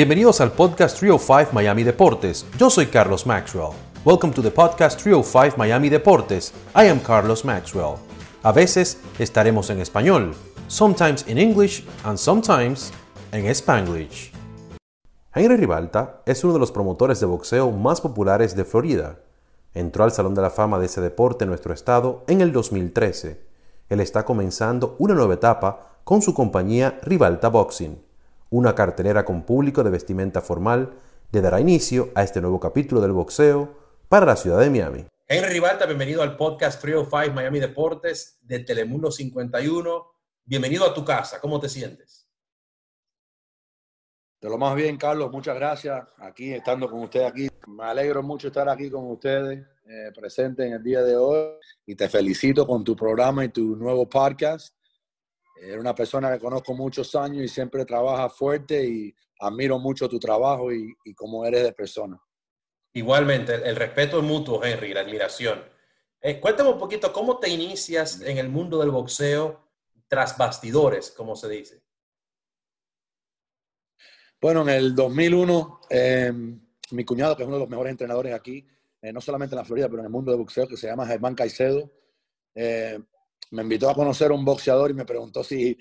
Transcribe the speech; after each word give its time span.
Bienvenidos 0.00 0.40
al 0.40 0.52
podcast 0.52 0.98
305 0.98 1.52
Miami 1.52 1.84
Deportes. 1.84 2.46
Yo 2.56 2.70
soy 2.70 2.86
Carlos 2.86 3.26
Maxwell. 3.26 3.74
Welcome 4.02 4.32
to 4.32 4.40
the 4.40 4.50
podcast 4.50 4.98
305 4.98 5.58
Miami 5.58 5.90
Deportes. 5.90 6.54
I 6.74 6.88
am 6.88 7.00
Carlos 7.00 7.44
Maxwell. 7.44 7.96
A 8.42 8.50
veces 8.50 8.98
estaremos 9.18 9.68
en 9.68 9.78
español, 9.78 10.34
sometimes 10.68 11.28
in 11.28 11.36
English 11.36 11.84
and 12.02 12.16
sometimes 12.16 12.94
en 13.30 13.44
Spanglish. 13.54 14.32
Henry 15.34 15.58
Ribalta 15.58 16.22
es 16.24 16.42
uno 16.44 16.54
de 16.54 16.60
los 16.60 16.72
promotores 16.72 17.20
de 17.20 17.26
boxeo 17.26 17.70
más 17.70 18.00
populares 18.00 18.56
de 18.56 18.64
Florida. 18.64 19.18
Entró 19.74 20.04
al 20.04 20.12
Salón 20.12 20.34
de 20.34 20.40
la 20.40 20.48
Fama 20.48 20.78
de 20.78 20.86
ese 20.86 21.02
deporte 21.02 21.44
en 21.44 21.50
nuestro 21.50 21.74
estado 21.74 22.24
en 22.26 22.40
el 22.40 22.52
2013. 22.52 23.38
Él 23.90 24.00
está 24.00 24.24
comenzando 24.24 24.96
una 24.98 25.12
nueva 25.12 25.34
etapa 25.34 25.98
con 26.04 26.22
su 26.22 26.32
compañía 26.32 26.98
Ribalta 27.02 27.50
Boxing 27.50 28.08
una 28.50 28.74
cartelera 28.74 29.24
con 29.24 29.44
público 29.44 29.84
de 29.84 29.90
vestimenta 29.90 30.40
formal 30.40 30.92
le 31.32 31.40
dará 31.40 31.60
inicio 31.60 32.10
a 32.16 32.24
este 32.24 32.40
nuevo 32.40 32.58
capítulo 32.58 33.00
del 33.00 33.12
boxeo 33.12 33.76
para 34.08 34.26
la 34.26 34.36
ciudad 34.36 34.58
de 34.58 34.70
Miami. 34.70 35.06
Henry 35.28 35.52
Rivalta, 35.52 35.86
bienvenido 35.86 36.22
al 36.22 36.36
podcast 36.36 36.80
305 36.82 37.32
Miami 37.32 37.60
Deportes 37.60 38.40
de 38.42 38.58
Telemundo 38.58 39.12
51. 39.12 40.06
Bienvenido 40.44 40.84
a 40.84 40.92
tu 40.92 41.04
casa. 41.04 41.40
¿Cómo 41.40 41.60
te 41.60 41.68
sientes? 41.68 42.28
De 44.40 44.48
lo 44.48 44.58
más 44.58 44.74
bien, 44.74 44.96
Carlos. 44.96 45.30
Muchas 45.30 45.54
gracias. 45.54 46.02
Aquí, 46.18 46.52
estando 46.52 46.90
con 46.90 47.02
usted 47.02 47.22
aquí. 47.22 47.48
Me 47.68 47.84
alegro 47.84 48.24
mucho 48.24 48.48
estar 48.48 48.68
aquí 48.68 48.90
con 48.90 49.08
ustedes, 49.08 49.64
eh, 49.86 50.10
presente 50.12 50.66
en 50.66 50.72
el 50.72 50.82
día 50.82 51.02
de 51.02 51.14
hoy. 51.14 51.50
Y 51.86 51.94
te 51.94 52.08
felicito 52.08 52.66
con 52.66 52.82
tu 52.82 52.96
programa 52.96 53.44
y 53.44 53.50
tu 53.50 53.76
nuevo 53.76 54.08
podcast. 54.08 54.74
Eres 55.62 55.78
una 55.78 55.94
persona 55.94 56.32
que 56.32 56.38
conozco 56.38 56.72
muchos 56.72 57.14
años 57.14 57.44
y 57.44 57.48
siempre 57.48 57.84
trabaja 57.84 58.30
fuerte 58.30 58.82
y 58.82 59.14
admiro 59.40 59.78
mucho 59.78 60.08
tu 60.08 60.18
trabajo 60.18 60.72
y, 60.72 60.94
cómo 61.14 61.44
eres 61.44 61.64
de 61.64 61.72
persona. 61.74 62.18
Igualmente, 62.94 63.54
el, 63.54 63.76
respeto 63.76 64.18
es 64.18 64.24
mutuo, 64.24 64.64
Henry, 64.64 64.94
la 64.94 65.00
admiración. 65.00 65.62
Eh, 66.22 66.40
cuéntame 66.40 66.70
un 66.70 66.78
poquito, 66.78 67.12
¿cómo 67.12 67.38
te 67.38 67.50
inicias 67.50 68.22
en 68.22 68.38
el 68.38 68.48
mundo 68.48 68.78
del 68.80 68.90
boxeo 68.90 69.60
tras 70.08 70.38
bastidores, 70.38 71.10
como 71.10 71.36
se 71.36 71.48
dice? 71.50 71.82
Bueno, 74.40 74.62
en 74.62 74.70
el 74.70 74.94
2001, 74.94 75.80
em, 75.90 76.58
mi 76.92 77.04
cuñado, 77.04 77.36
que 77.36 77.42
es 77.42 77.46
uno 77.46 77.56
de 77.56 77.64
los 77.64 77.68
mejores 77.68 77.90
entrenadores 77.90 78.32
aquí, 78.32 78.66
eh, 79.02 79.12
no 79.12 79.20
solamente 79.20 79.54
en 79.54 79.58
la 79.58 79.64
Florida, 79.66 79.88
pero 79.88 80.00
en 80.00 80.06
el 80.06 80.12
mundo 80.12 80.30
del 80.30 80.40
boxeo, 80.40 80.66
que 80.66 80.78
se 80.78 80.86
llama 80.86 81.06
Germán 81.06 81.34
Caicedo, 81.34 81.92
eh, 82.54 82.98
me 83.50 83.62
invitó 83.62 83.90
a 83.90 83.94
conocer 83.94 84.30
a 84.30 84.34
un 84.34 84.44
boxeador 84.44 84.90
y 84.90 84.94
me 84.94 85.04
preguntó 85.04 85.42
si, 85.42 85.76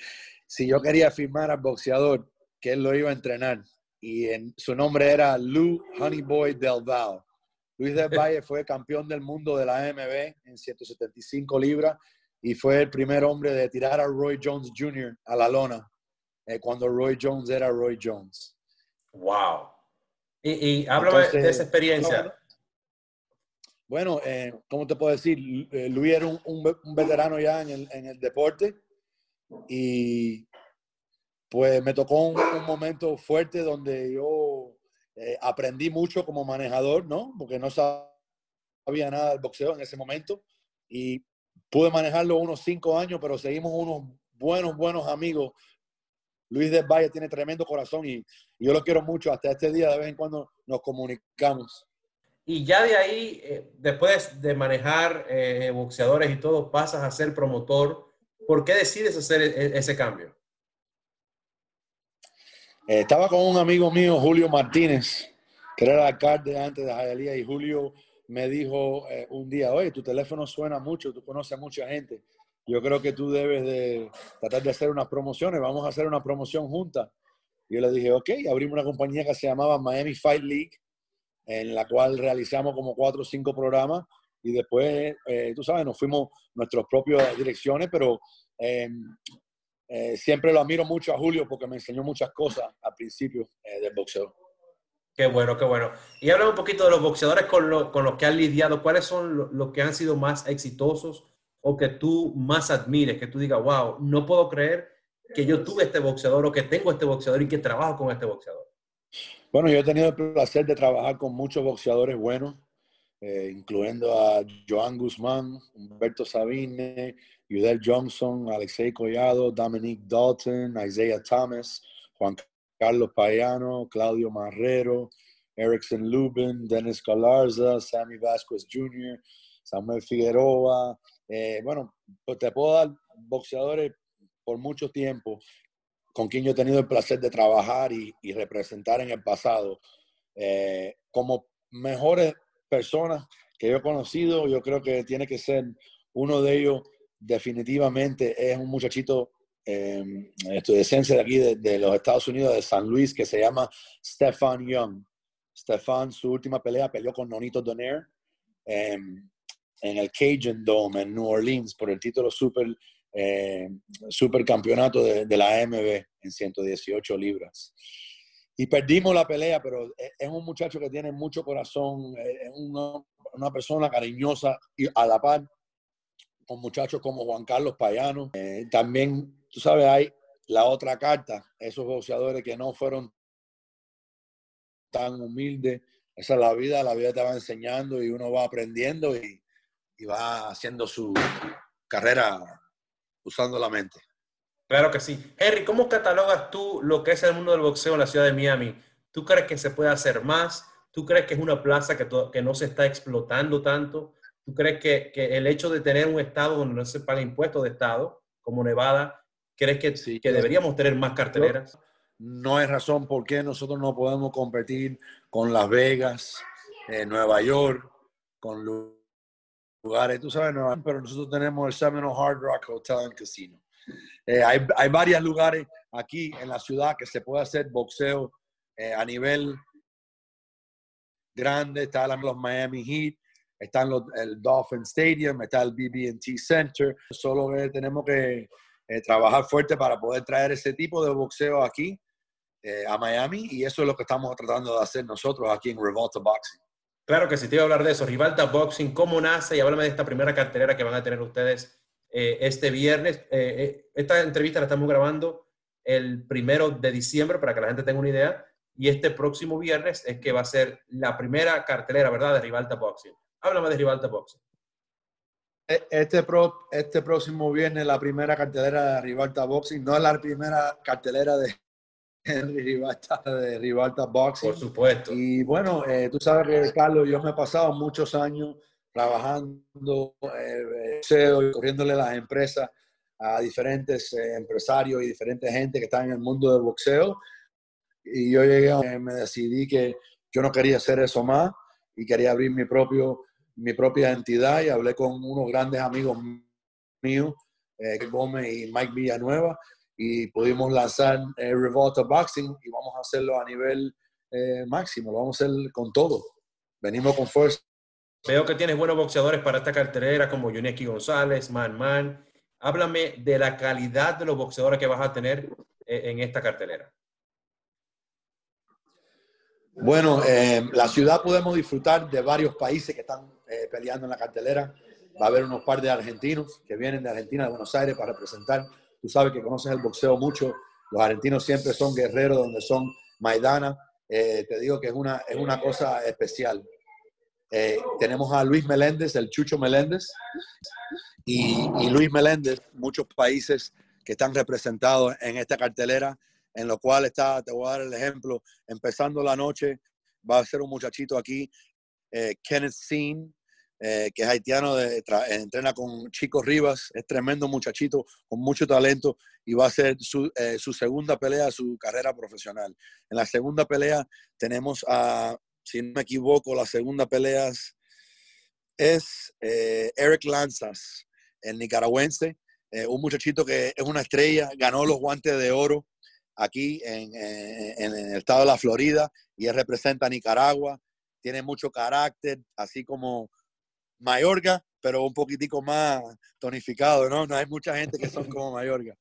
si 0.46 0.68
yo 0.68 0.82
quería 0.82 1.12
firmar 1.12 1.52
al 1.52 1.60
boxeador, 1.60 2.30
que 2.60 2.74
él 2.74 2.84
lo 2.84 2.96
iba 2.96 3.10
a 3.10 3.14
entrenar. 3.14 3.64
Y 4.02 4.26
en, 4.28 4.54
su 4.58 4.76
nombre 4.76 5.12
era 5.12 5.38
Lou 5.38 5.82
Honeyboy 6.00 6.56
Del 6.56 6.84
Val. 6.84 7.22
Luis 7.78 7.96
Del 7.96 8.10
Valle 8.18 8.42
fue 8.42 8.66
campeón 8.66 9.08
del 9.08 9.22
mundo 9.22 9.56
de 9.58 9.66
la 9.66 9.88
AMB 9.88 10.36
en 10.46 10.58
175 10.58 11.60
libras 11.60 11.98
y 12.42 12.56
fue 12.56 12.82
el 12.82 12.90
primer 12.90 13.24
hombre 13.24 13.54
de 13.54 13.70
tirar 13.70 14.00
a 14.00 14.06
Roy 14.06 14.40
Jones 14.42 14.72
Jr. 14.76 15.18
a 15.26 15.36
la 15.36 15.50
lona 15.50 15.90
eh, 16.46 16.60
cuando 16.60 16.88
Roy 16.88 17.18
Jones 17.22 17.50
era 17.50 17.70
Roy 17.70 18.00
Jones. 18.02 18.56
¡Wow! 19.14 19.70
Y, 20.42 20.52
y 20.52 20.88
háblame 20.88 21.28
de 21.28 21.50
esa 21.50 21.64
experiencia. 21.64 22.39
Bueno, 23.90 24.22
eh, 24.24 24.54
¿cómo 24.70 24.86
te 24.86 24.96
puedo 24.96 25.12
decir? 25.12 25.68
Eh, 25.72 25.90
Luis 25.90 26.14
era 26.14 26.28
un, 26.28 26.96
veterano 26.96 27.40
ya 27.40 27.64
en 27.64 27.90
el, 28.06 28.20
deporte 28.20 28.76
y 29.68 30.48
pues 31.50 31.84
me 31.84 31.96
tocó 31.96 32.28
un, 32.28 32.66
momento 32.68 33.18
fuerte 33.18 33.64
donde 33.64 34.14
yo 34.14 34.76
eh, 35.16 35.36
aprendí 35.42 35.90
mucho 35.90 36.24
como 36.24 36.46
manejador, 36.46 37.04
¿no? 37.08 37.34
Porque 37.36 37.58
no 37.58 37.72
sabía 37.72 39.10
nada 39.10 39.32
del 39.32 39.40
boxeo 39.40 39.74
en 39.74 39.82
ese 39.82 39.98
momento 39.98 40.44
y 40.88 41.26
pude 41.72 41.90
manejarlo 41.90 42.38
unos 42.38 42.62
cinco 42.62 43.00
años, 43.00 43.20
pero 43.20 43.40
seguimos 43.40 43.72
unos 43.74 44.04
buenos, 44.34 44.78
buenos 44.78 45.08
amigos. 45.08 45.54
Luis 46.50 46.70
del 46.70 46.86
Valle 46.86 47.10
tiene 47.10 47.28
tremendo 47.28 47.66
corazón 47.66 48.06
y 48.06 48.24
yo 48.60 48.72
lo 48.72 48.84
quiero 48.84 49.02
mucho. 49.02 49.32
Hasta 49.34 49.50
este 49.50 49.74
día 49.74 49.90
de 49.90 49.98
vez 49.98 50.10
en 50.10 50.16
cuando 50.16 50.52
nos 50.68 50.80
comunicamos. 50.80 51.89
Y 52.52 52.66
ya 52.66 52.84
de 52.84 52.98
ahí, 52.98 53.40
eh, 53.44 53.70
después 53.78 54.42
de 54.42 54.56
manejar 54.56 55.28
eh, 55.30 55.70
boxeadores 55.70 56.32
y 56.32 56.38
todo, 56.38 56.72
pasas 56.72 57.04
a 57.04 57.12
ser 57.12 57.36
promotor. 57.36 58.12
¿Por 58.48 58.66
qué 58.66 58.74
decides 58.74 59.16
hacer 59.16 59.40
e-, 59.44 59.78
ese 59.78 59.96
cambio? 59.96 60.36
Eh, 62.88 63.02
estaba 63.02 63.28
con 63.28 63.42
un 63.42 63.58
amigo 63.58 63.92
mío, 63.92 64.20
Julio 64.20 64.50
Martínez, 64.50 65.32
que 65.78 65.86
era 65.86 65.94
el 65.94 66.00
alcalde 66.08 66.58
antes 66.58 66.84
de 66.84 66.92
Jayalía, 66.92 67.38
y 67.38 67.44
Julio 67.44 67.94
me 68.28 68.50
dijo 68.50 69.06
un 69.30 69.48
día, 69.48 69.72
oye, 69.72 69.92
tu 69.92 70.02
teléfono 70.02 70.48
suena 70.48 70.80
mucho, 70.80 71.14
tú 71.14 71.24
conoces 71.24 71.56
a 71.56 71.62
mucha 71.62 71.88
gente. 71.88 72.20
Yo 72.66 72.82
creo 72.82 73.00
que 73.00 73.14
tú 73.14 73.30
debes 73.30 73.64
de 73.64 74.10
tratar 74.42 74.64
de 74.64 74.72
hacer 74.72 74.90
unas 74.90 75.08
promociones, 75.08 75.62
vamos 75.62 75.86
a 75.86 75.90
hacer 75.90 76.08
una 76.08 76.24
promoción 76.24 76.68
junta. 76.68 77.12
Y 77.70 77.76
yo 77.76 77.82
le 77.82 77.92
dije, 77.92 78.12
ok, 78.12 78.30
abrimos 78.50 78.74
una 78.74 78.84
compañía 78.84 79.24
que 79.24 79.36
se 79.36 79.46
llamaba 79.46 79.78
Miami 79.78 80.16
Fight 80.16 80.42
League 80.42 80.72
en 81.50 81.74
la 81.74 81.88
cual 81.88 82.20
realizamos 82.20 82.76
como 82.76 82.94
cuatro 82.94 83.22
o 83.22 83.26
cinco 83.26 83.56
programas 83.56 84.04
y 84.44 84.52
después, 84.52 85.16
eh, 85.26 85.52
tú 85.56 85.64
sabes, 85.64 85.84
nos 85.84 85.98
fuimos 85.98 86.30
nuestras 86.54 86.86
propias 86.88 87.36
direcciones, 87.36 87.90
pero 87.92 88.20
em, 88.56 89.18
eh, 89.88 90.16
siempre 90.16 90.54
lo 90.54 90.62
admiro 90.62 90.86
mucho 90.86 91.12
a 91.12 91.18
Julio 91.18 91.48
porque 91.50 91.66
me 91.66 91.78
enseñó 91.78 92.04
muchas 92.04 92.30
cosas 92.34 92.66
al 92.84 92.94
principio 92.96 93.50
eh, 93.64 93.82
del 93.82 93.94
boxeo. 93.96 94.36
Qué 95.12 95.26
bueno, 95.26 95.58
qué 95.58 95.66
bueno. 95.66 95.92
Y 96.22 96.30
habla 96.30 96.50
un 96.50 96.56
poquito 96.56 96.86
de 96.86 96.92
los 96.92 97.02
boxeadores 97.02 97.46
con, 97.46 97.92
con 97.92 98.04
los 98.04 98.16
que 98.16 98.28
han 98.28 98.38
lidiado. 98.38 98.84
¿Cuáles 98.84 99.06
son 99.06 99.50
los 99.58 99.72
que 99.72 99.82
han 99.82 99.96
sido 99.96 100.16
más 100.16 100.48
exitosos 100.48 101.26
o 101.62 101.76
que 101.76 101.90
tú 101.90 102.32
más 102.38 102.70
admires? 102.70 103.18
Que 103.18 103.28
tú 103.28 103.40
digas, 103.40 103.62
wow, 103.62 103.98
no 104.00 104.28
puedo 104.28 104.48
creer 104.50 104.88
que 105.34 105.48
yo 105.48 105.64
tuve 105.64 105.84
este 105.84 105.98
boxeador 105.98 106.46
o 106.46 106.52
que 106.52 106.62
tengo 106.62 106.92
este 106.92 107.06
boxeador 107.06 107.42
y 107.42 107.48
que 107.48 107.58
trabajo 107.58 107.98
con 107.98 108.12
este 108.12 108.28
boxeador. 108.28 108.69
Bueno, 109.52 109.70
yo 109.70 109.80
he 109.80 109.84
tenido 109.84 110.10
el 110.10 110.34
placer 110.34 110.66
de 110.66 110.76
trabajar 110.76 111.18
con 111.18 111.34
muchos 111.34 111.64
boxeadores 111.64 112.16
buenos, 112.16 112.56
eh, 113.20 113.52
incluyendo 113.52 114.14
a 114.14 114.44
Joan 114.68 114.98
Guzmán, 114.98 115.60
Humberto 115.74 116.24
Sabine, 116.24 117.16
Yudel 117.50 117.80
Johnson, 117.84 118.52
Alexei 118.52 118.94
Collado, 118.94 119.52
Dominique 119.52 120.04
Dalton, 120.06 120.76
Isaiah 120.86 121.22
Thomas, 121.24 121.82
Juan 122.14 122.36
Carlos 122.80 123.10
Payano, 123.16 123.90
Claudio 123.90 124.30
Marrero, 124.30 125.10
Erickson 125.56 126.10
Lubin, 126.10 126.68
Dennis 126.68 127.02
Galarza, 127.02 127.82
Sammy 127.82 128.18
Vasquez 128.18 128.68
Jr., 128.72 129.20
Samuel 129.64 130.02
Figueroa. 130.02 130.98
Eh, 131.28 131.62
bueno, 131.64 131.96
pues 132.24 132.38
te 132.38 132.52
puedo 132.52 132.76
dar 132.76 132.96
boxeadores 133.16 133.92
por 134.46 134.58
mucho 134.58 134.90
tiempo 134.90 135.40
con 136.14 136.28
quien 136.28 136.44
yo 136.44 136.52
he 136.52 136.56
tenido 136.56 136.80
el 136.80 136.88
placer 136.88 137.20
de 137.20 137.30
trabajar 137.30 137.92
y, 137.92 138.14
representar 138.34 139.02
en 139.02 139.12
el 139.12 139.24
pasado, 139.24 139.80
eh, 140.36 140.96
como 141.12 141.48
mejores 141.72 142.34
personas 142.68 143.26
que 143.58 143.70
yo 143.70 143.78
he 143.78 143.82
conocido, 143.82 144.48
yo 144.48 144.62
creo 144.62 144.82
que 144.82 145.04
tiene 145.04 145.28
que 145.28 145.38
ser 145.38 145.66
uno 146.14 146.42
de 146.42 146.60
ellos 146.60 146.82
definitivamente 147.20 148.52
es 148.52 148.58
un 148.58 148.68
muchachito 148.68 149.32
eh, 149.66 150.32
estudiantes 150.52 151.10
de 151.10 151.20
aquí 151.20 151.38
de, 151.38 151.80
los 151.80 151.94
Estados 151.94 152.28
Unidos, 152.28 152.56
de 152.56 152.62
San 152.62 152.88
Luis, 152.88 153.14
que 153.14 153.26
se 153.26 153.40
llama 153.40 153.70
Stefan 154.04 154.66
Young. 154.66 155.04
Stefan, 155.56 156.12
su 156.12 156.32
última 156.32 156.64
pelea, 156.64 156.90
peleó 156.90 157.14
con 157.14 157.28
Nonito 157.28 157.62
Donaire 157.62 158.06
em, 158.66 159.30
en 159.82 159.98
el 159.98 160.10
Cajun 160.12 160.64
Dome 160.64 161.02
en 161.02 161.14
New 161.14 161.28
Orleans 161.28 161.76
por 161.76 161.92
el 161.92 162.00
título 162.00 162.32
super 162.32 162.66
eh, 163.14 163.70
supercampeonato 164.10 165.04
de, 165.04 165.38
la 165.38 165.62
AMB 165.62 166.06
en 166.22 166.32
118 166.32 167.18
libras. 167.18 167.74
Y 168.56 168.68
perdimos 168.68 169.16
la 169.16 169.26
pelea, 169.26 169.62
pero 169.62 169.90
es 169.98 170.30
un 170.30 170.44
muchacho 170.44 170.80
que 170.80 170.90
tiene 170.90 171.12
mucho 171.12 171.44
corazón, 171.44 172.14
es 172.18 172.52
una, 172.56 173.02
una 173.34 173.52
persona 173.52 173.90
cariñosa 173.90 174.60
y 174.76 174.88
a 174.94 175.06
la 175.08 175.20
par 175.20 175.48
con 176.46 176.60
muchachos 176.60 177.00
como 177.00 177.24
Juan 177.26 177.46
Carlos 177.46 177.76
Payano. 177.78 178.32
Eh, 178.34 178.66
también, 178.70 179.46
tú 179.50 179.60
sabes, 179.60 179.86
hay 179.86 180.14
la 180.48 180.66
otra 180.66 180.98
carta, 180.98 181.46
esos 181.58 181.86
boxeadores 181.86 182.44
que 182.44 182.58
no 182.58 182.74
fueron 182.74 183.14
tan 184.92 185.22
humildes. 185.22 185.82
Esa 186.16 186.34
es 186.34 186.40
la 186.40 186.54
vida, 186.54 186.84
la 186.84 186.96
vida 186.96 187.14
te 187.14 187.24
va 187.24 187.34
enseñando 187.34 188.04
y 188.04 188.10
uno 188.10 188.32
va 188.32 188.44
aprendiendo 188.44 189.16
y 189.16 190.06
va 190.06 190.50
haciendo 190.50 190.86
su 190.86 191.14
carrera 191.88 192.60
usando 193.30 193.58
la 193.58 193.70
mente. 193.70 194.00
Claro 194.68 194.92
que 194.92 195.00
sí. 195.00 195.34
Henry, 195.38 195.64
¿cómo 195.64 195.90
catalogas 195.90 196.52
tú 196.52 196.82
lo 196.84 197.04
que 197.04 197.12
es 197.12 197.24
el 197.24 197.34
mundo 197.34 197.54
del 197.54 197.62
boxeo 197.62 197.94
en 197.94 198.00
la 198.00 198.08
ciudad 198.08 198.26
de 198.26 198.34
Miami? 198.34 198.76
¿Tú 199.12 199.26
crees 199.26 199.48
que 199.48 199.58
se 199.58 199.72
puede 199.72 199.90
hacer 199.90 200.24
más? 200.24 200.66
¿Tú 200.92 201.06
crees 201.06 201.26
que 201.26 201.34
es 201.34 201.40
una 201.40 201.64
plaza 201.64 201.98
que, 201.98 202.08
que 202.32 202.42
no 202.42 202.54
se 202.54 202.66
está 202.66 202.86
explotando 202.86 203.62
tanto? 203.62 204.14
¿Tú 204.46 204.54
crees 204.54 204.80
que, 204.80 205.12
que, 205.14 205.38
el 205.38 205.48
hecho 205.48 205.70
de 205.70 205.80
tener 205.80 206.08
un 206.08 206.20
estado 206.20 206.58
donde 206.58 206.76
no 206.76 206.86
se 206.86 207.00
paga 207.00 207.22
impuestos 207.22 207.64
de 207.64 207.70
estado, 207.70 208.22
como 208.42 208.64
Nevada, 208.64 209.24
crees 209.56 209.80
que, 209.80 209.98
sí, 209.98 210.20
que 210.20 210.32
deberíamos 210.32 210.76
tener 210.76 210.96
más 210.96 211.14
carteleras? 211.14 211.78
no 212.20 212.58
hay 212.58 212.68
razón 212.68 213.08
por 213.08 213.24
qué 213.24 213.42
nosotros 213.42 213.80
no 213.80 213.96
podemos 213.96 214.32
competir 214.32 215.00
con 215.30 215.54
Las 215.54 215.70
Vegas, 215.70 216.44
eh, 216.90 217.06
Nueva 217.06 217.42
York, 217.42 217.90
con 218.40 218.66
lugares, 219.84 220.20
tú 220.20 220.30
sabes, 220.30 220.54
pero 220.84 221.02
nosotros 221.02 221.30
tenemos 221.30 221.68
el 221.68 221.74
Seminole 221.74 222.14
Hard 222.18 222.40
Rock 222.40 222.70
Hotel 222.70 222.98
and 223.06 223.14
Casino. 223.14 223.62
Eh, 224.26 224.44
hay, 224.44 224.66
hay 224.76 224.90
varios 224.90 225.22
lugares 225.22 225.66
aquí 225.92 226.32
en 226.40 226.50
la 226.50 226.60
ciudad 226.60 226.96
que 226.98 227.06
se 227.06 227.22
puede 227.22 227.44
hacer 227.44 227.70
boxeo 227.70 228.32
eh, 228.78 228.94
a 228.94 229.04
nivel 229.06 229.56
grande. 231.36 231.84
Están 231.84 232.22
los 232.22 232.38
Miami 232.38 232.84
Heat, 232.84 233.16
están 233.60 233.90
los, 233.90 234.04
el 234.16 234.42
Dolphin 234.42 234.84
Stadium, 234.84 235.42
está 235.42 235.62
el 235.62 235.72
BB&T 235.72 236.38
Center. 236.38 236.96
Solo 237.10 237.50
tenemos 237.72 238.04
que 238.06 238.48
trabajar 239.06 239.44
fuerte 239.46 239.78
para 239.78 240.00
poder 240.00 240.24
traer 240.24 240.52
ese 240.52 240.74
tipo 240.74 241.04
de 241.04 241.12
boxeo 241.12 241.64
aquí 241.64 242.00
eh, 242.62 242.84
a 242.86 242.98
Miami 242.98 243.48
y 243.52 243.64
eso 243.64 243.84
es 243.84 243.88
lo 243.88 243.96
que 243.96 244.04
estamos 244.04 244.36
tratando 244.36 244.76
de 244.76 244.84
hacer 244.84 245.06
nosotros 245.06 245.50
aquí 245.50 245.70
en 245.70 245.82
Revolta 245.82 246.20
Boxing. 246.20 246.60
Claro 247.10 247.28
que 247.28 247.38
sí, 247.38 247.48
te 247.48 247.56
iba 247.56 247.64
a 247.64 247.66
hablar 247.66 247.84
de 247.84 247.94
eso. 247.94 248.06
Rivalta 248.06 248.46
Boxing, 248.46 248.94
¿cómo 248.94 249.20
nace? 249.20 249.58
Y 249.58 249.62
háblame 249.62 249.82
de 249.82 249.90
esta 249.90 250.06
primera 250.06 250.32
cartelera 250.36 250.78
que 250.78 250.84
van 250.84 250.94
a 250.94 251.02
tener 251.02 251.20
ustedes 251.20 251.82
eh, 252.08 252.38
este 252.42 252.70
viernes. 252.70 253.26
Eh, 253.32 253.90
esta 253.96 254.22
entrevista 254.22 254.60
la 254.60 254.68
estamos 254.68 254.88
grabando 254.88 255.48
el 255.84 256.28
primero 256.28 256.70
de 256.70 256.92
diciembre 256.92 257.40
para 257.40 257.56
que 257.56 257.62
la 257.62 257.68
gente 257.70 257.82
tenga 257.82 258.00
una 258.00 258.10
idea. 258.10 258.46
Y 258.76 258.90
este 258.90 259.10
próximo 259.10 259.58
viernes 259.58 260.04
es 260.06 260.20
que 260.20 260.32
va 260.32 260.42
a 260.42 260.46
ser 260.46 260.82
la 260.90 261.18
primera 261.18 261.66
cartelera, 261.66 262.12
¿verdad?, 262.12 262.36
de 262.36 262.42
Rivalta 262.42 262.76
Boxing. 262.76 263.16
Háblame 263.42 263.70
de 263.70 263.78
Rivalta 263.78 264.08
Boxing. 264.08 264.42
E, 265.68 265.88
este, 265.90 266.22
pro, 266.22 266.68
este 266.70 267.02
próximo 267.02 267.52
viernes 267.52 267.88
la 267.88 268.00
primera 268.00 268.36
cartelera 268.36 268.84
de 268.84 269.02
Rivalta 269.02 269.46
Boxing, 269.46 269.84
no 269.84 269.96
es 269.96 270.04
la 270.04 270.22
primera 270.22 270.78
cartelera 270.84 271.38
de 271.38 271.60
Henry 272.24 272.62
Rivalta 272.62 273.22
de 273.26 273.60
Rivalta 273.60 274.06
Boxing. 274.06 274.52
Por 274.52 274.60
supuesto. 274.60 275.14
Y 275.14 275.44
bueno, 275.44 275.86
eh, 275.88 276.10
tú 276.12 276.20
sabes 276.20 276.48
que, 276.48 276.74
Carlos, 276.74 277.08
yo 277.08 277.22
me 277.22 277.32
he 277.32 277.34
pasado 277.34 277.74
muchos 277.74 278.14
años 278.16 278.56
trabajando 278.94 280.16
eh, 280.38 281.02
y 281.10 281.52
corriéndole 281.52 281.96
las 281.96 282.16
empresas 282.16 282.70
a 283.20 283.42
diferentes 283.42 284.14
eh, 284.14 284.38
empresarios 284.38 285.04
y 285.04 285.08
diferentes 285.08 285.52
gente 285.52 285.80
que 285.80 285.86
están 285.86 286.06
en 286.06 286.12
el 286.12 286.20
mundo 286.20 286.54
del 286.54 286.62
boxeo. 286.62 287.20
Y 288.04 288.32
yo 288.32 288.44
llegué, 288.44 289.00
me 289.00 289.14
decidí 289.14 289.68
que 289.68 289.96
yo 290.32 290.42
no 290.42 290.52
quería 290.52 290.78
hacer 290.78 291.00
eso 291.00 291.24
más 291.24 291.52
y 291.96 292.06
quería 292.06 292.32
abrir 292.32 292.52
mi, 292.52 292.66
propio, 292.66 293.26
mi 293.58 293.74
propia 293.74 294.12
entidad 294.12 294.62
y 294.62 294.70
hablé 294.70 294.96
con 294.96 295.24
unos 295.24 295.48
grandes 295.52 295.82
amigos 295.82 296.18
míos, 297.02 297.34
eh, 297.78 298.06
Gómez 298.10 298.54
y 298.54 298.72
Mike 298.72 298.94
Villanueva, 298.94 299.60
y 300.02 300.28
pudimos 300.28 300.72
lanzar 300.72 301.20
el 301.36 301.62
Revolta 301.62 302.04
Boxing 302.04 302.56
y 302.64 302.70
vamos 302.70 302.96
a 302.96 303.02
hacerlo 303.02 303.38
a 303.38 303.44
nivel 303.44 303.94
eh, 304.32 304.64
máximo, 304.66 305.12
lo 305.12 305.18
vamos 305.18 305.42
a 305.42 305.44
hacer 305.44 305.72
con 305.74 305.92
todo. 305.92 306.24
Venimos 306.80 307.18
con 307.18 307.28
fuerza. 307.28 307.60
Veo 308.26 308.46
que 308.46 308.56
tienes 308.56 308.78
buenos 308.78 308.96
boxeadores 308.96 309.42
para 309.42 309.58
esta 309.58 309.74
cartelera 309.74 310.30
como 310.30 310.52
Yuneki 310.52 310.86
González, 310.86 311.52
Man 311.52 311.78
Man. 311.78 312.26
Háblame 312.60 313.16
de 313.18 313.38
la 313.38 313.58
calidad 313.58 314.18
de 314.18 314.24
los 314.24 314.38
boxeadores 314.38 314.80
que 314.80 314.88
vas 314.88 315.02
a 315.02 315.12
tener 315.12 315.50
eh, 315.86 316.02
en 316.06 316.20
esta 316.20 316.42
cartelera. 316.42 316.90
Bueno, 319.74 320.24
eh, 320.26 320.66
la 320.72 320.88
ciudad 320.88 321.22
podemos 321.22 321.56
disfrutar 321.56 322.10
de 322.10 322.22
varios 322.22 322.56
países 322.56 322.96
que 322.96 323.02
están 323.02 323.30
peleando 323.70 324.06
en 324.06 324.12
la 324.12 324.18
cartelera. 324.18 324.74
Va 325.22 325.26
a 325.26 325.30
haber 325.30 325.44
unos 325.44 325.64
par 325.66 325.82
de 325.82 325.90
argentinos 325.90 326.62
que 326.66 326.78
vienen 326.78 327.04
de 327.04 327.10
Argentina, 327.10 327.44
de 327.44 327.50
Buenos 327.50 327.76
Aires, 327.76 327.98
para 327.98 328.14
representar 328.14 328.66
Tú 329.02 329.10
sabes 329.10 329.34
que 329.34 329.42
conoces 329.42 329.72
el 329.72 329.82
boxeo 329.82 330.18
mucho. 330.18 330.54
Los 330.92 331.02
argentinos 331.02 331.46
siempre 331.46 331.74
son 331.74 331.96
guerreros 331.96 332.38
donde 332.38 332.62
son 332.62 332.92
Maidana. 333.20 333.78
Eh, 334.08 334.46
te 334.48 334.60
digo 334.60 334.80
que 334.80 334.88
es 334.88 334.94
una, 334.94 335.22
es 335.28 335.36
una 335.36 335.60
cosa 335.60 336.04
especial. 336.06 336.64
Eh, 337.52 337.78
tenemos 338.00 338.32
a 338.32 338.44
Luis 338.44 338.66
Meléndez, 338.66 339.16
el 339.16 339.30
Chucho 339.30 339.58
Meléndez, 339.58 340.08
y, 341.26 341.90
Luis 341.90 342.12
Meléndez, 342.12 342.62
muchos 342.74 343.08
países 343.16 343.74
que 344.04 344.14
están 344.14 344.34
representados 344.34 345.16
en 345.22 345.38
esta 345.38 345.58
cartelera, 345.58 346.18
en 346.54 346.68
lo 346.68 346.78
cual 346.78 347.06
está, 347.06 347.42
te 347.42 347.52
voy 347.52 347.68
a 347.68 347.72
dar 347.72 347.82
el 347.82 347.94
ejemplo, 347.94 348.42
empezando 348.68 349.24
la 349.24 349.36
noche, 349.36 349.80
va 350.30 350.40
a 350.40 350.46
ser 350.46 350.62
un 350.62 350.70
muchachito 350.70 351.18
aquí, 351.18 351.50
eh, 352.12 352.36
Kenneth 352.42 352.74
Seen, 352.74 353.34
eh, 353.82 354.12
que 354.14 354.24
es 354.24 354.28
haitiano, 354.28 354.76
de, 354.76 355.02
entrena 355.30 355.74
con 355.74 356.12
Chico 356.12 356.42
Rivas, 356.42 356.90
es 356.94 357.08
tremendo 357.08 357.48
muchachito, 357.48 358.06
con 358.28 358.42
mucho 358.42 358.68
talento 358.68 359.18
y 359.46 359.54
va 359.54 359.68
a 359.68 359.70
ser 359.70 359.96
su, 360.00 360.30
eh, 360.36 360.58
su, 360.60 360.74
segunda 360.74 361.18
pelea 361.18 361.50
su 361.50 361.78
carrera 361.80 362.14
profesional. 362.14 362.76
En 363.10 363.16
la 363.16 363.26
segunda 363.26 363.64
pelea 363.64 364.06
tenemos 364.38 364.84
a, 364.86 365.38
si 365.64 365.82
no 365.82 365.94
me 365.96 366.02
equivoco, 366.02 366.54
la 366.54 366.66
segunda 366.66 367.06
pelea 367.06 367.50
es 368.78 369.34
eh, 369.40 369.92
Eric 369.96 370.26
Lanzas, 370.26 371.06
el 371.42 371.58
nicaragüense, 371.58 372.38
un 372.88 373.02
muchachito 373.02 373.46
que 373.46 373.74
es 373.76 373.84
una 373.84 374.02
estrella, 374.02 374.50
ganó 374.58 374.86
los 374.86 375.00
guantes 375.00 375.40
de 375.40 375.52
oro 375.52 375.88
aquí 376.36 376.82
en, 376.84 377.10
en 377.16 377.96
el 377.96 378.18
estado 378.18 378.42
de 378.42 378.46
la 378.46 378.58
Florida 378.58 379.12
y 379.36 379.48
él 379.48 379.56
representa 379.56 380.06
a 380.06 380.10
Nicaragua, 380.10 380.80
tiene 381.22 381.42
mucho 381.42 381.72
carácter, 381.72 382.40
así 382.56 382.84
como 382.84 383.32
Mayorga, 384.00 384.64
pero 384.82 385.04
un 385.04 385.14
poquitico 385.14 385.62
más 385.62 386.02
tonificado, 386.40 387.10
¿no? 387.10 387.28
No 387.28 387.36
hay 387.36 387.46
mucha 387.46 387.76
gente 387.76 387.98
que 387.98 388.10
son 388.10 388.28
como 388.28 388.52
Mayorga. 388.52 388.96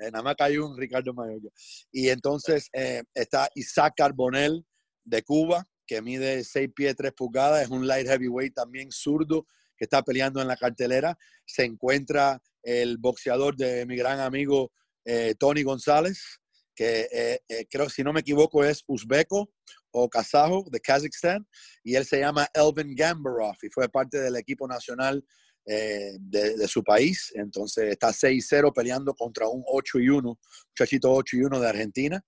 Eh, 0.00 0.10
nada 0.10 0.22
más 0.22 0.34
que 0.36 0.58
un 0.58 0.76
Ricardo 0.76 1.12
Mayorga. 1.12 1.50
Y 1.92 2.08
entonces 2.08 2.68
eh, 2.72 3.02
está 3.14 3.48
Isaac 3.54 3.94
Carbonell 3.96 4.64
de 5.04 5.22
Cuba, 5.22 5.66
que 5.86 6.00
mide 6.02 6.44
6 6.44 6.70
pies 6.74 6.96
3 6.96 7.12
pulgadas, 7.12 7.62
es 7.62 7.68
un 7.68 7.86
light 7.86 8.06
heavyweight 8.06 8.54
también 8.54 8.90
zurdo, 8.90 9.46
que 9.76 9.84
está 9.84 10.02
peleando 10.02 10.40
en 10.40 10.48
la 10.48 10.56
cartelera. 10.56 11.16
Se 11.44 11.64
encuentra 11.64 12.40
el 12.62 12.98
boxeador 12.98 13.56
de 13.56 13.86
mi 13.86 13.96
gran 13.96 14.20
amigo 14.20 14.72
eh, 15.04 15.34
Tony 15.38 15.62
González, 15.62 16.39
que 16.80 17.40
creo, 17.68 17.90
si 17.90 18.02
no 18.02 18.12
me 18.12 18.20
equivoco, 18.20 18.64
es 18.64 18.82
uzbeco 18.86 19.50
o 19.92 20.08
kazajo 20.08 20.64
de 20.70 20.80
Kazajstán 20.80 21.46
y 21.84 21.94
él 21.94 22.06
se 22.06 22.20
llama 22.20 22.48
Elvin 22.54 22.94
Gambarov 22.94 23.56
y 23.62 23.68
fue 23.68 23.88
parte 23.88 24.18
del 24.18 24.36
equipo 24.36 24.66
nacional 24.66 25.22
eh, 25.66 26.16
de, 26.18 26.66
su 26.68 26.82
país. 26.82 27.32
Entonces 27.34 27.90
está 27.90 28.08
6-0 28.08 28.72
peleando 28.72 29.14
contra 29.14 29.46
un 29.46 29.62
8 29.66 29.98
y 30.00 30.08
1, 30.08 30.38
muchachito 30.70 31.12
8 31.12 31.36
y 31.36 31.42
1 31.42 31.60
de 31.60 31.68
Argentina. 31.68 32.24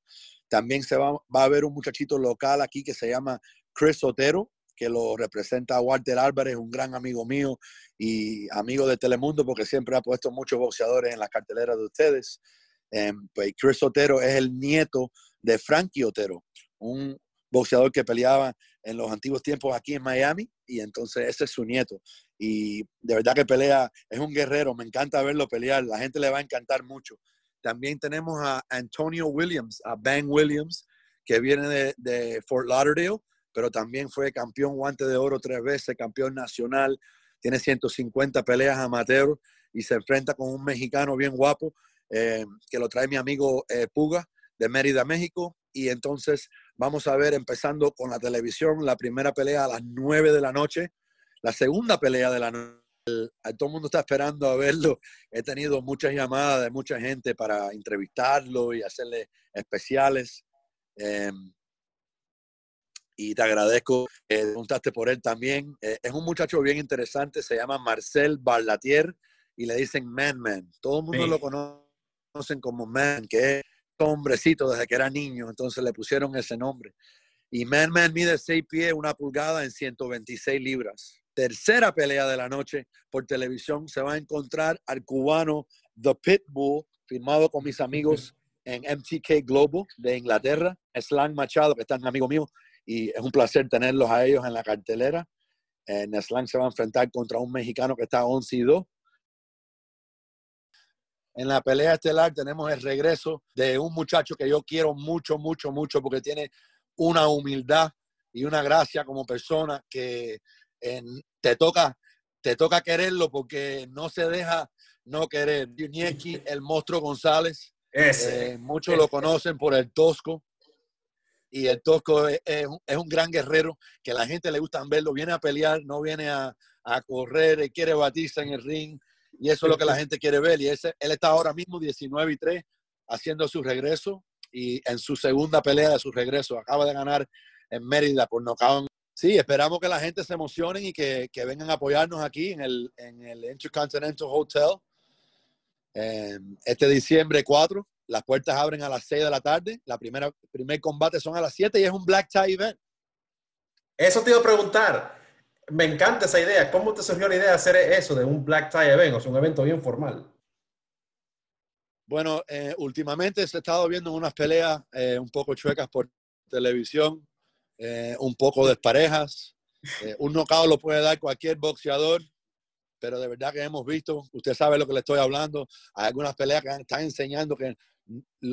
También 0.48 0.82
se 0.82 0.96
va, 0.96 1.12
va 1.12 1.40
a 1.40 1.44
haber 1.44 1.64
un 1.64 1.72
muchachito 1.72 2.18
local 2.18 2.60
aquí 2.60 2.84
que 2.84 2.92
se 2.92 3.08
llama 3.08 3.40
Chris 3.72 4.04
Otero, 4.04 4.50
que 4.76 4.90
lo 4.90 5.16
representa 5.16 5.80
Walter 5.80 6.18
Álvarez, 6.18 6.56
un 6.56 6.70
gran 6.70 6.94
amigo 6.94 7.24
mío 7.24 7.58
y 7.96 8.48
amigo 8.50 8.86
de 8.86 8.98
Telemundo, 8.98 9.46
porque 9.46 9.64
siempre 9.64 9.96
ha 9.96 10.02
puesto 10.02 10.30
muchos 10.30 10.58
boxeadores 10.58 11.14
en 11.14 11.20
las 11.20 11.30
carteleras 11.30 11.78
de 11.78 11.84
ustedes. 11.84 12.40
Eh, 12.92 13.12
pues 13.34 13.52
Chris 13.58 13.82
Otero 13.82 14.20
es 14.20 14.34
el 14.34 14.56
nieto 14.58 15.10
de 15.40 15.58
Frankie 15.58 16.04
Otero, 16.04 16.44
un 16.78 17.16
boxeador 17.50 17.90
que 17.90 18.04
peleaba 18.04 18.54
en 18.82 18.96
los 18.96 19.10
antiguos 19.10 19.42
tiempos 19.42 19.74
aquí 19.74 19.94
en 19.94 20.02
Miami 20.02 20.50
y 20.66 20.80
entonces 20.80 21.28
ese 21.28 21.44
es 21.44 21.50
su 21.50 21.64
nieto. 21.64 22.00
Y 22.38 22.82
de 23.00 23.14
verdad 23.14 23.34
que 23.34 23.46
pelea, 23.46 23.90
es 24.10 24.18
un 24.18 24.32
guerrero, 24.32 24.74
me 24.74 24.84
encanta 24.84 25.22
verlo 25.22 25.48
pelear, 25.48 25.84
la 25.84 25.98
gente 25.98 26.20
le 26.20 26.30
va 26.30 26.38
a 26.38 26.42
encantar 26.42 26.82
mucho. 26.84 27.16
También 27.62 27.98
tenemos 27.98 28.40
a 28.42 28.62
Antonio 28.68 29.28
Williams, 29.28 29.80
a 29.84 29.94
Ben 29.96 30.26
Williams, 30.28 30.86
que 31.24 31.40
viene 31.40 31.68
de, 31.68 31.94
de 31.96 32.42
Fort 32.46 32.66
Lauderdale, 32.68 33.18
pero 33.54 33.70
también 33.70 34.10
fue 34.10 34.32
campeón 34.32 34.76
guante 34.76 35.06
de 35.06 35.16
oro 35.16 35.38
tres 35.38 35.62
veces, 35.62 35.94
campeón 35.96 36.34
nacional, 36.34 36.98
tiene 37.40 37.58
150 37.58 38.42
peleas 38.42 38.78
amateur 38.78 39.38
y 39.72 39.82
se 39.82 39.94
enfrenta 39.94 40.34
con 40.34 40.52
un 40.52 40.64
mexicano 40.64 41.16
bien 41.16 41.32
guapo 41.32 41.74
eh, 42.12 42.44
que 42.70 42.78
lo 42.78 42.88
trae 42.88 43.08
mi 43.08 43.16
amigo 43.16 43.64
eh, 43.68 43.88
Puga 43.92 44.24
de 44.58 44.68
Mérida, 44.68 45.04
México. 45.04 45.56
Y 45.74 45.88
entonces 45.88 46.48
Vamos 46.82 47.06
a 47.06 47.16
ver, 47.16 47.34
empezando 47.34 47.92
con 47.92 48.10
la 48.10 48.18
televisión, 48.18 48.84
la 48.84 48.96
primera 48.96 49.32
pelea 49.32 49.66
a 49.66 49.68
las 49.68 49.82
9 49.84 50.32
de 50.32 50.40
la 50.40 50.50
noche, 50.50 50.88
la 51.40 51.52
segunda 51.52 51.98
pelea 51.98 52.28
de 52.28 52.40
la 52.40 52.50
noche. 52.50 52.80
Todo 53.56 53.68
el 53.68 53.72
mundo 53.72 53.86
está 53.86 54.00
esperando 54.00 54.48
a 54.48 54.56
verlo. 54.56 54.98
He 55.30 55.44
tenido 55.44 55.80
muchas 55.80 56.12
llamadas 56.12 56.62
de 56.62 56.70
mucha 56.70 56.98
gente 56.98 57.36
para 57.36 57.70
entrevistarlo 57.70 58.72
y 58.74 58.82
hacerle 58.82 59.28
especiales. 59.52 60.44
Em, 60.96 61.52
y 63.16 63.32
te 63.34 63.42
agradezco 63.42 64.08
que 64.28 64.38
preguntaste 64.38 64.90
por 64.90 65.08
él 65.08 65.22
también. 65.22 65.76
Eh, 65.80 65.98
es 66.02 66.12
un 66.12 66.24
muchacho 66.24 66.60
bien 66.62 66.78
interesante, 66.78 67.42
se 67.42 67.54
llama 67.54 67.78
Marcel 67.78 68.38
Barlatier 68.38 69.14
y 69.56 69.66
le 69.66 69.76
dicen 69.76 70.06
Man 70.06 70.40
Man. 70.40 70.72
Todo 70.80 70.98
el 70.98 71.04
mundo 71.04 71.26
lo 71.28 71.38
conocen 72.32 72.60
como 72.60 72.86
Man, 72.86 73.26
que 73.28 73.58
es 73.58 73.62
hombrecito 73.98 74.68
desde 74.68 74.86
que 74.86 74.94
era 74.94 75.10
niño, 75.10 75.48
entonces 75.48 75.84
le 75.84 75.92
pusieron 75.92 76.34
ese 76.36 76.56
nombre. 76.56 76.94
Y 77.50 77.64
Man 77.64 77.90
Man 77.90 78.12
mide 78.12 78.38
6 78.38 78.64
pies, 78.68 78.92
una 78.94 79.14
pulgada 79.14 79.62
en 79.62 79.70
126 79.70 80.60
libras. 80.60 81.20
Tercera 81.34 81.94
pelea 81.94 82.26
de 82.26 82.36
la 82.36 82.48
noche 82.48 82.86
por 83.10 83.26
televisión 83.26 83.88
se 83.88 84.02
va 84.02 84.14
a 84.14 84.16
encontrar 84.16 84.80
al 84.86 85.04
cubano 85.04 85.66
The 86.00 86.14
Pitbull, 86.14 86.84
firmado 87.06 87.50
con 87.50 87.64
mis 87.64 87.80
amigos 87.80 88.34
en 88.64 88.82
MTK 88.82 89.44
Global 89.44 89.84
de 89.98 90.16
Inglaterra, 90.16 90.76
Slang 90.94 91.34
Machado, 91.34 91.74
que 91.74 91.82
están 91.82 92.06
amigo 92.06 92.28
mío, 92.28 92.46
y 92.86 93.10
es 93.10 93.20
un 93.20 93.30
placer 93.30 93.68
tenerlos 93.68 94.10
a 94.10 94.24
ellos 94.24 94.44
en 94.46 94.54
la 94.54 94.62
cartelera. 94.62 95.28
En 95.86 96.14
Slang 96.20 96.46
se 96.46 96.58
va 96.58 96.64
a 96.64 96.68
enfrentar 96.68 97.10
contra 97.10 97.38
un 97.38 97.52
mexicano 97.52 97.94
que 97.96 98.04
está 98.04 98.24
11 98.24 98.56
y 98.56 98.60
2. 98.62 98.84
En 101.34 101.48
la 101.48 101.62
pelea 101.62 101.94
estelar 101.94 102.32
tenemos 102.34 102.70
el 102.70 102.82
regreso 102.82 103.42
de 103.54 103.78
un 103.78 103.92
muchacho 103.94 104.34
que 104.34 104.48
yo 104.48 104.62
quiero 104.62 104.94
mucho, 104.94 105.38
mucho, 105.38 105.72
mucho, 105.72 106.02
porque 106.02 106.20
tiene 106.20 106.50
una 106.96 107.28
humildad 107.28 107.90
y 108.32 108.44
una 108.44 108.62
gracia 108.62 109.04
como 109.04 109.24
persona 109.24 109.82
que 109.88 110.40
te, 111.40 111.56
toca, 111.56 111.96
te 112.40 112.56
toca 112.56 112.80
quererlo 112.80 113.30
porque 113.30 113.86
no 113.90 114.08
se 114.08 114.28
deja 114.28 114.70
no 115.04 115.28
querer. 115.28 115.68
Yunieki, 115.74 116.42
el 116.46 116.60
monstruo 116.60 117.00
González, 117.00 117.74
eh, 117.92 118.56
muchos 118.58 118.96
lo 118.96 119.08
conocen 119.08 119.56
por 119.56 119.74
el 119.74 119.90
Tosco. 119.92 120.42
Y 121.50 121.66
el 121.66 121.82
Tosco 121.82 122.28
es, 122.28 122.66
un 122.66 123.08
gran 123.08 123.30
guerrero 123.30 123.78
que 124.02 124.14
la 124.14 124.26
gente 124.26 124.50
le 124.50 124.58
gusta 124.58 124.82
verlo. 124.88 125.12
Viene 125.12 125.32
a 125.32 125.38
pelear, 125.38 125.82
no 125.84 126.00
viene 126.00 126.30
a, 126.30 126.54
a 126.84 127.02
correr, 127.02 127.70
quiere 127.72 127.92
batirse 127.94 128.40
en 128.40 128.50
el 128.50 128.62
ring. 128.62 128.98
Y 129.38 129.50
eso 129.50 129.66
es 129.66 129.70
lo 129.70 129.78
que 129.78 129.84
la 129.84 129.96
gente 129.96 130.18
quiere 130.18 130.40
ver. 130.40 130.60
Y 130.60 130.68
ese, 130.68 130.94
él 130.98 131.12
está 131.12 131.28
ahora 131.28 131.52
mismo 131.52 131.78
19 131.78 132.32
y 132.32 132.36
3 132.36 132.62
haciendo 133.08 133.48
su 133.48 133.62
regreso. 133.62 134.24
Y 134.52 134.80
en 134.88 134.98
su 134.98 135.16
segunda 135.16 135.62
pelea 135.62 135.90
de 135.90 135.98
su 135.98 136.12
regreso 136.12 136.58
acaba 136.58 136.84
de 136.84 136.92
ganar 136.92 137.26
en 137.70 137.86
Mérida 137.86 138.26
por 138.26 138.42
nocaut. 138.42 138.86
Sí, 139.14 139.36
esperamos 139.36 139.78
que 139.78 139.88
la 139.88 140.00
gente 140.00 140.24
se 140.24 140.34
emocione 140.34 140.80
y 140.82 140.92
que, 140.92 141.28
que 141.32 141.44
vengan 141.44 141.70
a 141.70 141.74
apoyarnos 141.74 142.20
aquí 142.22 142.52
en 142.52 142.62
el, 142.62 142.92
en 142.96 143.22
el 143.26 143.44
Intercontinental 143.44 144.28
Hotel 144.30 144.78
este 145.94 146.88
diciembre 146.88 147.44
4, 147.44 147.86
las 148.08 148.22
puertas 148.24 148.56
abren 148.56 148.82
a 148.82 148.88
las 148.88 149.04
6 149.04 149.24
de 149.24 149.30
la 149.30 149.40
tarde. 149.40 149.80
La 149.84 149.98
primera 149.98 150.30
primer 150.50 150.80
combate 150.80 151.20
son 151.20 151.36
a 151.36 151.40
las 151.40 151.54
7 151.54 151.80
y 151.80 151.84
es 151.84 151.90
un 151.90 152.04
black 152.04 152.28
tie 152.28 152.54
event. 152.54 152.78
Eso 153.96 154.22
te 154.22 154.30
iba 154.30 154.40
a 154.40 154.42
preguntar. 154.42 155.21
Me 155.72 155.84
encanta 155.84 156.26
esa 156.26 156.38
idea. 156.38 156.70
¿Cómo 156.70 156.92
te 156.92 157.02
surgió 157.02 157.26
la 157.28 157.34
idea 157.36 157.46
de 157.46 157.54
hacer 157.54 157.76
eso, 157.76 158.14
de 158.14 158.26
un 158.26 158.44
black 158.44 158.70
tie 158.70 158.92
event? 158.92 159.14
O 159.14 159.30
un 159.30 159.36
evento 159.36 159.62
bien 159.62 159.82
formal. 159.82 160.30
Bueno, 162.06 162.42
eh, 162.46 162.74
últimamente 162.76 163.46
se 163.46 163.56
ha 163.56 163.60
estado 163.60 163.88
viendo 163.88 164.12
unas 164.12 164.34
peleas 164.34 164.82
eh, 164.92 165.18
un 165.18 165.30
poco 165.30 165.54
chuecas 165.54 165.88
por 165.88 166.10
televisión, 166.50 167.26
eh, 167.78 168.14
un 168.20 168.34
poco 168.34 168.68
desparejas. 168.68 169.56
un 170.18 170.32
knockout 170.34 170.68
lo 170.68 170.78
puede 170.78 171.00
dar 171.00 171.18
cualquier 171.18 171.56
boxeador 171.56 172.22
pero 173.00 173.18
de 173.18 173.26
verdad 173.26 173.52
que 173.52 173.60
hemos 173.60 173.84
visto, 173.84 174.22
usted 174.30 174.54
sabe 174.54 174.78
lo 174.78 174.86
que 174.86 174.92
le 174.92 175.00
estoy 175.00 175.18
hablando, 175.18 175.66
hay 175.94 176.06
algunas 176.06 176.36
peleas 176.36 176.62
que 176.62 176.68
están 176.68 177.00
enseñando 177.00 177.56
que 177.56 177.74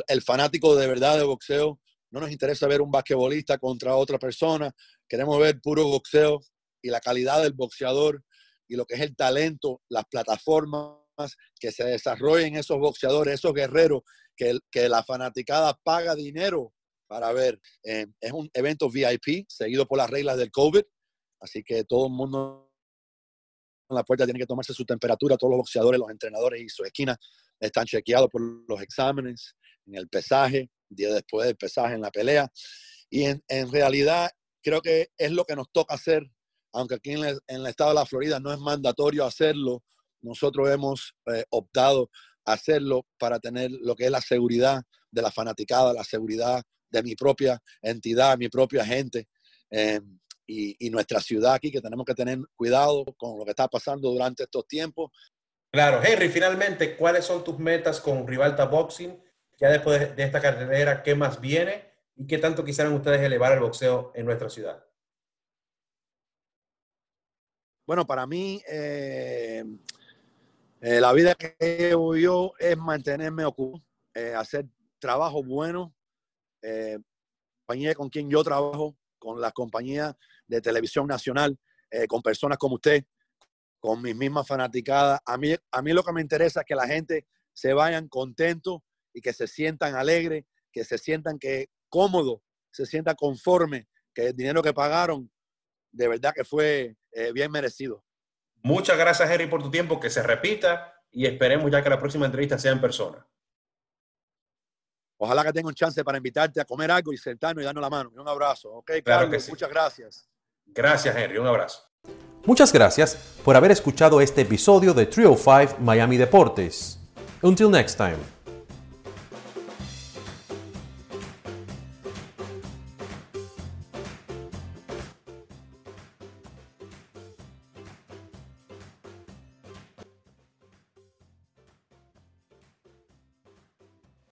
el 0.07 0.21
fanático 0.23 0.75
de 0.75 0.87
verdad 0.87 1.19
de 1.19 1.23
boxeo 1.23 1.79
no 2.09 2.19
nos 2.19 2.31
interesa 2.31 2.65
ver 2.65 2.81
un 2.81 2.89
basquetbolista 2.89 3.59
contra 3.59 3.95
otra 3.95 4.17
persona, 4.17 4.73
queremos 5.07 5.39
ver 5.39 5.61
puro 5.61 5.83
boxeo 5.83 6.41
y 6.81 6.89
la 6.89 6.99
calidad 6.99 7.41
del 7.41 7.53
boxeador 7.53 8.23
y 8.67 8.75
lo 8.75 8.85
que 8.85 8.95
es 8.95 9.01
el 9.01 9.15
talento, 9.15 9.81
las 9.89 10.05
plataformas 10.05 10.99
que 11.59 11.71
se 11.71 11.83
desarrollen 11.83 12.55
esos 12.55 12.77
boxeadores, 12.77 13.35
esos 13.35 13.53
guerreros 13.53 14.01
que, 14.35 14.57
que 14.71 14.87
la 14.87 15.03
fanaticada 15.03 15.73
paga 15.83 16.15
dinero 16.15 16.73
para 17.07 17.33
ver. 17.33 17.59
Eh, 17.83 18.05
es 18.21 18.31
un 18.31 18.49
evento 18.53 18.89
VIP 18.89 19.45
seguido 19.49 19.85
por 19.87 19.97
las 19.97 20.09
reglas 20.09 20.37
del 20.37 20.51
COVID, 20.51 20.83
así 21.41 21.63
que 21.63 21.83
todo 21.83 22.05
el 22.05 22.13
mundo 22.13 22.71
en 23.89 23.95
la 23.95 24.03
puerta 24.03 24.25
tiene 24.25 24.39
que 24.39 24.45
tomarse 24.45 24.73
su 24.73 24.85
temperatura, 24.85 25.35
todos 25.35 25.51
los 25.51 25.57
boxeadores, 25.57 25.99
los 25.99 26.11
entrenadores 26.11 26.61
y 26.61 26.69
su 26.69 26.83
esquina 26.83 27.17
están 27.59 27.85
chequeados 27.85 28.29
por 28.29 28.41
los 28.41 28.81
exámenes, 28.81 29.55
en 29.87 29.95
el 29.95 30.07
pesaje, 30.07 30.69
día 30.87 31.11
después 31.13 31.47
del 31.47 31.57
pesaje 31.57 31.95
en 31.95 32.01
la 32.01 32.11
pelea. 32.11 32.47
Y 33.09 33.23
en, 33.23 33.43
en 33.47 33.71
realidad 33.71 34.29
creo 34.61 34.81
que 34.81 35.09
es 35.17 35.31
lo 35.31 35.45
que 35.45 35.55
nos 35.55 35.71
toca 35.71 35.95
hacer, 35.95 36.29
aunque 36.73 36.95
aquí 36.95 37.11
en, 37.11 37.37
el 37.47 37.65
estado 37.67 37.91
de 37.91 37.95
la 37.95 38.05
Florida 38.05 38.39
no 38.39 38.51
es 38.51 38.59
mandatorio 38.59 39.25
hacerlo, 39.25 39.83
nosotros 40.21 40.69
hemos 40.69 41.13
eh, 41.33 41.45
optado 41.49 42.09
a 42.45 42.53
hacerlo 42.53 43.05
para 43.17 43.39
tener 43.39 43.71
lo 43.71 43.95
que 43.95 44.05
es 44.05 44.11
la 44.11 44.21
seguridad 44.21 44.81
de 45.11 45.21
la 45.21 45.31
fanaticada, 45.31 45.93
la 45.93 46.03
seguridad 46.03 46.61
de 46.89 47.03
mi 47.03 47.15
propia 47.15 47.59
entidad, 47.81 48.37
mi 48.37 48.49
propia 48.49 48.85
gente. 48.85 49.27
Eh, 49.71 49.99
y, 50.51 50.89
nuestra 50.89 51.19
ciudad 51.19 51.53
aquí, 51.53 51.71
que 51.71 51.79
tenemos 51.79 52.05
que 52.05 52.15
tener 52.15 52.39
cuidado 52.55 53.05
con 53.17 53.37
lo 53.37 53.45
que 53.45 53.51
está 53.51 53.67
pasando 53.67 54.09
durante 54.09 54.43
estos 54.43 54.67
tiempos. 54.67 55.11
Claro, 55.71 56.01
Henry, 56.03 56.29
finalmente, 56.29 56.97
¿cuáles 56.97 57.25
son 57.25 57.43
tus 57.43 57.59
metas 57.59 58.01
con 58.01 58.27
Rivalta 58.27 58.65
Boxing? 58.65 59.15
Ya 59.59 59.69
después 59.69 60.15
de 60.15 60.23
esta 60.23 60.41
carrera, 60.41 61.03
¿qué 61.03 61.13
más 61.13 61.39
viene? 61.39 61.91
¿Y 62.15 62.25
qué 62.25 62.39
tanto 62.39 62.65
quisieran 62.65 62.93
ustedes 62.93 63.21
elevar 63.21 63.51
el 63.51 63.59
boxeo 63.59 64.11
en 64.15 64.25
nuestra 64.25 64.49
ciudad? 64.49 64.83
Bueno, 67.89 68.05
para 68.05 68.27
mí, 68.27 68.61
eh, 68.69 69.63
eh, 70.79 71.01
la 71.01 71.11
vida 71.11 71.33
que 71.33 71.55
llevo 71.59 72.15
yo 72.15 72.53
es 72.59 72.77
mantenerme 72.77 73.43
ocupado, 73.43 73.83
eh, 74.13 74.35
hacer 74.35 74.67
trabajo 74.99 75.43
bueno, 75.43 75.95
compañía 77.65 77.95
con 77.95 78.09
quien 78.09 78.29
yo 78.29 78.43
trabajo, 78.43 78.95
con 79.17 79.41
la 79.41 79.51
compañía 79.51 80.15
de 80.47 80.61
televisión 80.61 81.07
nacional, 81.07 81.57
con 82.07 82.21
personas 82.21 82.59
como 82.59 82.75
usted, 82.75 83.05
con 83.79 84.03
mis 84.03 84.15
mismas 84.15 84.47
fanaticadas. 84.47 85.19
A 85.25 85.35
mí, 85.39 85.55
a 85.71 85.81
mí 85.81 85.91
lo 85.91 86.03
que 86.03 86.13
me 86.13 86.21
interesa 86.21 86.59
es 86.59 86.67
que 86.67 86.75
la 86.75 86.85
gente 86.85 87.25
se 87.53 87.73
vayan 87.73 88.07
contentos 88.07 88.81
y 89.15 89.19
que 89.19 89.33
se 89.33 89.47
sientan 89.47 89.95
alegres, 89.95 90.45
que 90.71 90.85
se 90.85 90.99
sientan 90.99 91.39
que 91.39 91.71
cómodo, 91.89 92.43
se 92.69 92.85
sientan 92.85 93.15
conforme, 93.15 93.87
que 94.13 94.27
el 94.27 94.35
dinero 94.35 94.61
que 94.61 94.75
pagaron 94.75 95.31
de 95.91 96.07
verdad 96.07 96.33
que 96.35 96.43
fue 96.43 96.95
eh, 97.11 97.31
bien 97.31 97.51
merecido. 97.51 98.03
Muchas 98.61 98.97
gracias, 98.97 99.29
Henry, 99.29 99.47
por 99.47 99.63
tu 99.63 99.71
tiempo, 99.71 99.99
que 99.99 100.09
se 100.09 100.21
repita 100.21 100.93
y 101.11 101.25
esperemos 101.25 101.71
ya 101.71 101.81
que 101.81 101.89
la 101.89 101.99
próxima 101.99 102.25
entrevista 102.25 102.57
sea 102.57 102.71
en 102.71 102.81
persona. 102.81 103.25
Ojalá 105.17 105.43
que 105.43 105.51
tenga 105.51 105.67
un 105.67 105.75
chance 105.75 106.03
para 106.03 106.17
invitarte 106.17 106.61
a 106.61 106.65
comer 106.65 106.91
algo 106.91 107.11
y 107.11 107.17
sentarnos 107.17 107.61
y 107.61 107.65
darnos 107.65 107.81
la 107.81 107.89
mano. 107.89 108.11
Un 108.15 108.27
abrazo. 108.27 108.71
Ok, 108.71 108.91
claro 109.03 109.29
que 109.29 109.37
muchas 109.49 109.69
gracias. 109.69 110.29
Gracias, 110.65 111.15
Henry. 111.15 111.37
Un 111.37 111.47
abrazo. 111.47 111.83
Muchas 112.45 112.71
gracias 112.71 113.15
por 113.43 113.55
haber 113.55 113.71
escuchado 113.71 114.21
este 114.21 114.41
episodio 114.41 114.93
de 114.93 115.05
Trio 115.05 115.35
5 115.35 115.77
Miami 115.79 116.17
Deportes. 116.17 116.99
Until 117.41 117.69
next 117.69 117.97
time. 117.97 118.38